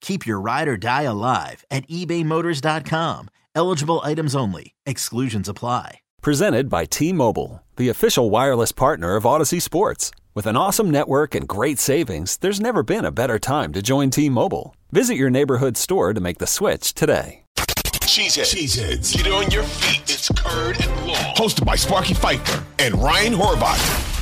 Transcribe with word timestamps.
Keep 0.00 0.26
your 0.26 0.40
ride 0.40 0.68
or 0.68 0.76
die 0.76 1.02
alive 1.02 1.64
at 1.70 1.88
ebaymotors.com. 1.88 3.28
Eligible 3.54 4.00
items 4.04 4.34
only. 4.34 4.74
Exclusions 4.84 5.48
apply. 5.48 6.00
Presented 6.22 6.68
by 6.68 6.84
T 6.84 7.12
Mobile, 7.12 7.62
the 7.76 7.88
official 7.88 8.30
wireless 8.30 8.72
partner 8.72 9.16
of 9.16 9.24
Audacy 9.24 9.62
Sports. 9.62 10.10
With 10.34 10.46
an 10.46 10.56
awesome 10.56 10.90
network 10.90 11.34
and 11.34 11.48
great 11.48 11.78
savings, 11.78 12.36
there's 12.38 12.60
never 12.60 12.82
been 12.82 13.04
a 13.04 13.12
better 13.12 13.38
time 13.38 13.72
to 13.72 13.80
join 13.80 14.10
T 14.10 14.28
Mobile. 14.28 14.74
Visit 14.90 15.14
your 15.16 15.30
neighborhood 15.30 15.76
store 15.76 16.12
to 16.12 16.20
make 16.20 16.38
the 16.38 16.46
switch 16.46 16.94
today. 16.94 17.44
Cheeseheads. 17.56 18.54
Cheeseheads. 18.54 19.16
Get 19.16 19.32
on 19.32 19.50
your 19.50 19.62
feet. 19.62 20.02
It's 20.02 20.28
Curd 20.30 20.80
and 20.80 21.06
Long. 21.06 21.34
Hosted 21.36 21.64
by 21.64 21.76
Sparky 21.76 22.14
Fifer 22.14 22.64
and 22.78 22.94
Ryan 22.94 23.34
Horvath. 23.34 24.14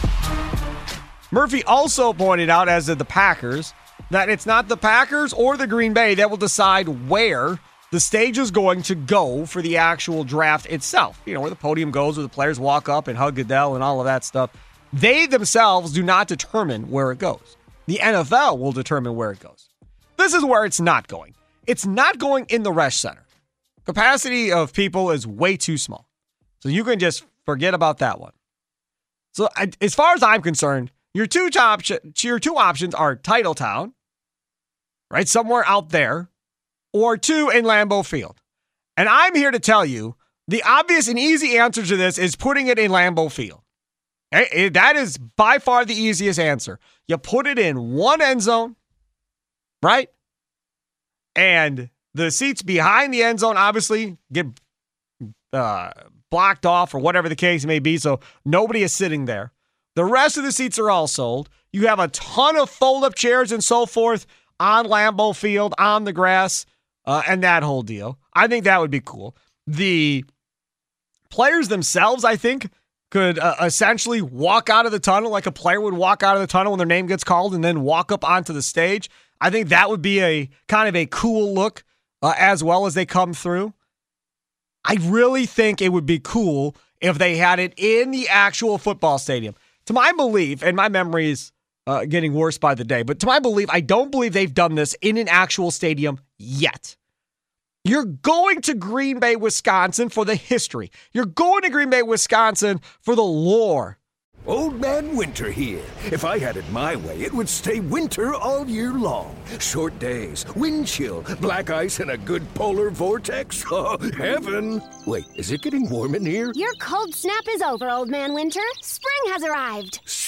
Murphy 1.31 1.65
also 1.65 2.13
pointed 2.13 2.51
out, 2.51 2.69
as 2.69 2.87
did 2.87 2.99
the 2.99 3.05
Packers, 3.05 3.73
that 4.15 4.29
it's 4.29 4.47
not 4.47 4.69
the 4.69 4.77
Packers 4.77 5.33
or 5.33 5.57
the 5.57 5.67
Green 5.67 5.93
Bay 5.93 6.15
that 6.15 6.31
will 6.31 6.37
decide 6.37 7.09
where 7.09 7.59
the 7.91 8.01
stage 8.01 8.39
is 8.39 8.51
going 8.51 8.83
to 8.83 8.95
go 8.95 9.47
for 9.47 9.63
the 9.63 9.77
actual 9.77 10.25
draft 10.25 10.67
itself. 10.67 11.21
You 11.27 11.35
know, 11.35 11.41
where 11.41 11.51
the 11.51 11.57
podium 11.57 11.91
goes, 11.91 12.17
where 12.17 12.23
the 12.23 12.29
players 12.29 12.59
walk 12.59 12.89
up 12.89 13.09
and 13.09 13.19
hug 13.19 13.35
Goodell 13.35 13.75
and 13.75 13.85
all 13.85 14.01
of 14.01 14.07
that 14.07 14.25
stuff. 14.25 14.51
They 14.93 15.27
themselves 15.27 15.93
do 15.93 16.03
not 16.03 16.29
determine 16.29 16.91
where 16.91 17.11
it 17.11 17.19
goes. 17.19 17.57
The 17.87 17.97
NFL 17.97 18.59
will 18.59 18.73
determine 18.73 19.17
where 19.17 19.33
it 19.33 19.41
goes. 19.41 19.69
This 20.17 20.33
is 20.33 20.45
where 20.45 20.65
it's 20.65 20.81
not 20.81 21.09
going. 21.09 21.35
It's 21.67 21.85
not 21.85 22.19
going 22.19 22.47
in 22.49 22.63
the 22.63 22.71
Resch 22.71 22.95
Center. 22.95 23.25
Capacity 23.85 24.53
of 24.53 24.73
people 24.73 25.11
is 25.11 25.27
way 25.27 25.57
too 25.57 25.77
small. 25.77 26.09
So 26.61 26.69
you 26.69 26.85
can 26.85 26.99
just 26.99 27.25
forget 27.45 27.75
about 27.75 27.99
that 27.99 28.21
one. 28.21 28.33
So 29.33 29.49
as 29.81 29.95
far 29.95 30.15
as 30.15 30.23
I'm 30.23 30.41
concerned, 30.41 30.93
your 31.13 31.27
two 31.27 31.51
top 31.51 31.83
your 32.19 32.39
two 32.39 32.57
options 32.57 32.95
are 32.95 33.17
Titletown, 33.17 33.93
right? 35.15 35.29
Somewhere 35.29 35.65
out 35.67 35.91
there 35.91 36.29
or 36.93 37.17
two 37.17 37.49
in 37.49 37.65
Lambeau 37.65 38.05
Field. 38.05 38.43
And 38.97 39.09
I'm 39.09 39.37
here 39.37 39.53
to 39.53 39.61
tell 39.61 39.87
you 39.87 40.17
the 40.49 40.65
obvious 40.65 41.07
and 41.07 41.19
easy 41.19 41.57
answer 41.57 41.87
to 41.87 41.97
this 41.97 42.19
is 42.19 42.35
putting 42.35 42.67
it 42.67 42.81
in 42.81 42.91
Lambeau 42.91 43.31
Field. 43.31 43.61
That 44.33 44.97
is 44.97 45.17
by 45.17 45.61
far 45.61 45.85
the 45.85 45.95
easiest 45.95 46.41
answer. 46.41 46.81
You 47.07 47.17
put 47.17 47.47
it 47.47 47.61
in 47.61 47.93
one 47.93 48.21
end 48.21 48.43
zone, 48.43 48.75
right? 49.85 50.09
And 51.37 51.91
the 52.15 52.33
seats 52.33 52.63
behind 52.63 53.15
the 53.15 53.23
end 53.23 53.39
zone 53.39 53.57
obviously 53.57 54.19
get 54.33 54.47
uh, 55.53 55.93
blocked 56.29 56.67
off 56.67 56.93
or 56.93 56.99
whatever 56.99 57.29
the 57.29 57.37
case 57.37 57.65
may 57.65 57.79
be. 57.79 57.99
So 57.99 58.19
nobody 58.45 58.83
is 58.83 58.93
sitting 58.93 59.27
there. 59.27 59.53
The 59.95 60.05
rest 60.05 60.37
of 60.37 60.43
the 60.43 60.51
seats 60.51 60.77
are 60.81 60.91
all 60.91 61.07
sold. 61.07 61.49
You 61.73 61.87
have 61.87 62.01
a 62.01 62.09
ton 62.09 62.57
of 62.57 62.69
fold 62.69 63.05
up 63.05 63.15
chairs 63.15 63.53
and 63.53 63.63
so 63.63 63.87
forth 63.87 64.27
on 64.61 64.87
Lambeau 64.87 65.35
Field, 65.35 65.75
on 65.79 66.05
the 66.05 66.13
grass 66.13 66.67
uh, 67.07 67.23
and 67.27 67.43
that 67.43 67.63
whole 67.63 67.83
deal. 67.83 68.19
I 68.35 68.47
think 68.49 68.65
that 68.65 68.81
would 68.81 68.91
be 68.91 69.01
cool. 69.01 69.37
The 69.67 70.25
players 71.31 71.69
themselves, 71.69 72.25
I 72.25 72.37
think, 72.37 72.71
could 73.11 73.39
uh, 73.39 73.57
essentially 73.61 74.23
walk 74.23 74.69
out 74.69 74.87
of 74.87 74.93
the 74.93 74.99
tunnel 74.99 75.31
like 75.31 75.47
a 75.47 75.53
player 75.53 75.81
would 75.81 75.95
walk 75.95 76.23
out 76.23 76.37
of 76.37 76.41
the 76.41 76.49
tunnel 76.49 76.73
when 76.73 76.79
their 76.79 76.87
name 76.87 77.07
gets 77.07 77.25
called 77.25 77.55
and 77.55 77.63
then 77.63 77.83
walk 77.83 78.11
up 78.11 78.29
onto 78.29 78.53
the 78.53 78.63
stage. 78.63 79.09
I 79.41 79.51
think 79.51 79.69
that 79.69 79.91
would 79.91 80.03
be 80.03 80.21
a 80.21 80.49
kind 80.69 80.89
of 80.89 80.97
a 80.97 81.07
cool 81.07 81.55
look 81.55 81.85
uh, 82.23 82.35
as 82.39 82.65
well 82.65 82.87
as 82.87 82.95
they 82.95 83.07
come 83.07 83.35
through. 83.35 83.75
I 84.85 84.97
really 85.01 85.47
think 85.47 85.81
it 85.81 85.93
would 85.93 86.07
be 86.07 86.19
cool 86.19 86.77
if 87.01 87.19
they 87.19 87.37
had 87.37 87.59
it 87.59 87.75
in 87.77 88.11
the 88.11 88.29
actual 88.29 88.79
football 88.79 89.19
stadium. 89.19 89.55
To 89.87 89.93
my 89.93 90.13
belief, 90.13 90.63
and 90.63 90.77
my 90.77 90.89
memory 90.89 91.31
is 91.31 91.53
uh, 91.87 92.05
getting 92.05 92.33
worse 92.33 92.59
by 92.59 92.75
the 92.75 92.85
day. 92.85 93.03
But 93.03 93.21
to 93.21 93.27
my 93.27 93.39
belief, 93.39 93.69
I 93.71 93.81
don't 93.81 94.11
believe 94.11 94.33
they've 94.33 94.53
done 94.53 94.75
this 94.75 94.95
in 95.01 95.17
an 95.17 95.29
actual 95.29 95.71
stadium 95.71 96.21
yet. 96.39 96.97
You're 97.85 98.07
going 98.07 98.63
to 98.63 98.75
Green 98.75 99.21
Bay, 99.21 99.37
Wisconsin 99.37 100.09
for 100.09 100.25
the 100.25 100.37
history. 100.37 100.91
You're 101.13 101.27
going 101.27 101.63
to 101.63 101.71
Green 101.71 101.91
Bay, 101.91 102.03
Wisconsin 102.03 102.81
for 103.03 103.15
the 103.15 103.23
lore. 103.23 103.99
Old 104.47 104.79
Man 104.79 105.17
Winter 105.17 105.51
here. 105.51 105.83
If 106.13 106.23
I 106.23 106.39
had 106.39 106.59
it 106.59 106.71
my 106.71 106.97
way, 106.97 107.19
it 107.23 107.33
would 107.33 107.49
stay 107.49 107.81
winter 107.81 108.35
all 108.35 108.67
year 108.67 108.93
long. 108.93 109.35
Short 109.59 109.99
days, 109.99 110.45
wind 110.55 110.87
chill, 110.87 111.25
black 111.41 111.71
ice, 111.71 112.01
and 112.01 112.11
a 112.11 112.19
good 112.19 112.43
polar 112.55 112.91
vortex. 112.91 113.65
Oh, 113.77 113.99
heaven! 114.17 114.83
Wait, 115.07 115.25
is 115.35 115.51
it 115.51 115.63
getting 115.63 115.89
warm 115.89 116.15
in 116.15 116.25
here? 116.25 116.53
Your 116.55 116.73
cold 116.75 117.15
snap 117.15 117.43
is 117.49 117.61
over, 117.61 117.91
Old 117.91 118.09
Man 118.09 118.35
Winter. 118.35 118.61
Spring 118.83 119.33
has 119.33 119.43
arrived. 119.43 120.01